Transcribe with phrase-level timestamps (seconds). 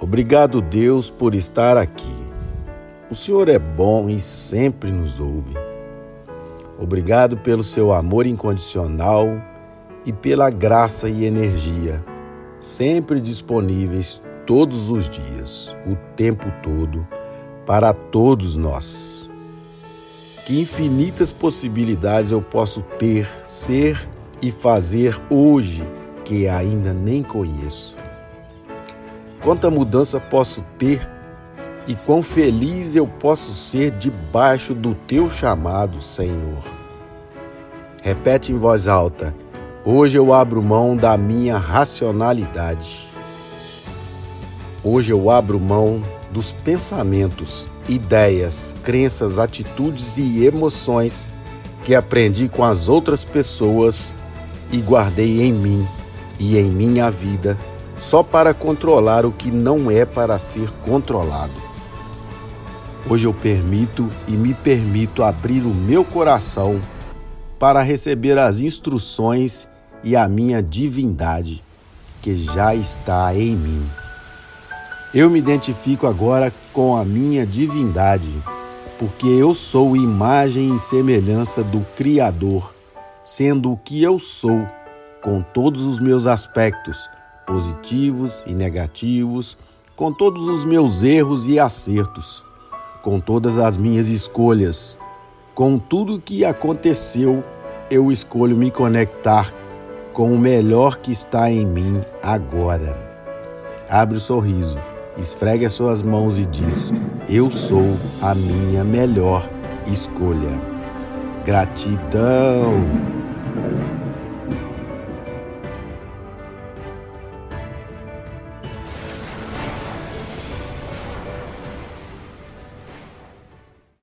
[0.00, 2.16] Obrigado, Deus, por estar aqui.
[3.10, 5.54] O Senhor é bom e sempre nos ouve.
[6.78, 9.28] Obrigado pelo seu amor incondicional
[10.04, 12.02] e pela graça e energia,
[12.58, 17.06] sempre disponíveis todos os dias, o tempo todo,
[17.64, 19.30] para todos nós.
[20.44, 24.08] Que infinitas possibilidades eu posso ter, ser
[24.40, 25.86] e fazer hoje
[26.24, 28.01] que ainda nem conheço.
[29.42, 31.06] Quanta mudança posso ter
[31.88, 36.62] e quão feliz eu posso ser debaixo do teu chamado, Senhor.
[38.00, 39.34] Repete em voz alta:
[39.84, 43.10] Hoje eu abro mão da minha racionalidade.
[44.84, 51.28] Hoje eu abro mão dos pensamentos, ideias, crenças, atitudes e emoções
[51.84, 54.14] que aprendi com as outras pessoas
[54.70, 55.86] e guardei em mim
[56.38, 57.56] e em minha vida
[58.02, 61.54] só para controlar o que não é para ser controlado.
[63.08, 66.80] Hoje eu permito e me permito abrir o meu coração
[67.58, 69.68] para receber as instruções
[70.04, 71.62] e a minha divindade
[72.20, 73.82] que já está em mim.
[75.14, 78.30] Eu me identifico agora com a minha divindade,
[78.98, 82.72] porque eu sou imagem e semelhança do Criador,
[83.24, 84.66] sendo o que eu sou,
[85.20, 86.98] com todos os meus aspectos,
[87.52, 89.58] positivos e negativos,
[89.94, 92.42] com todos os meus erros e acertos,
[93.02, 94.98] com todas as minhas escolhas,
[95.54, 97.44] com tudo que aconteceu,
[97.90, 99.52] eu escolho me conectar
[100.14, 102.96] com o melhor que está em mim agora.
[103.86, 104.78] Abre o sorriso,
[105.18, 106.90] esfregue as suas mãos e diz:
[107.28, 109.46] Eu sou a minha melhor
[109.86, 110.58] escolha.
[111.44, 113.21] Gratidão!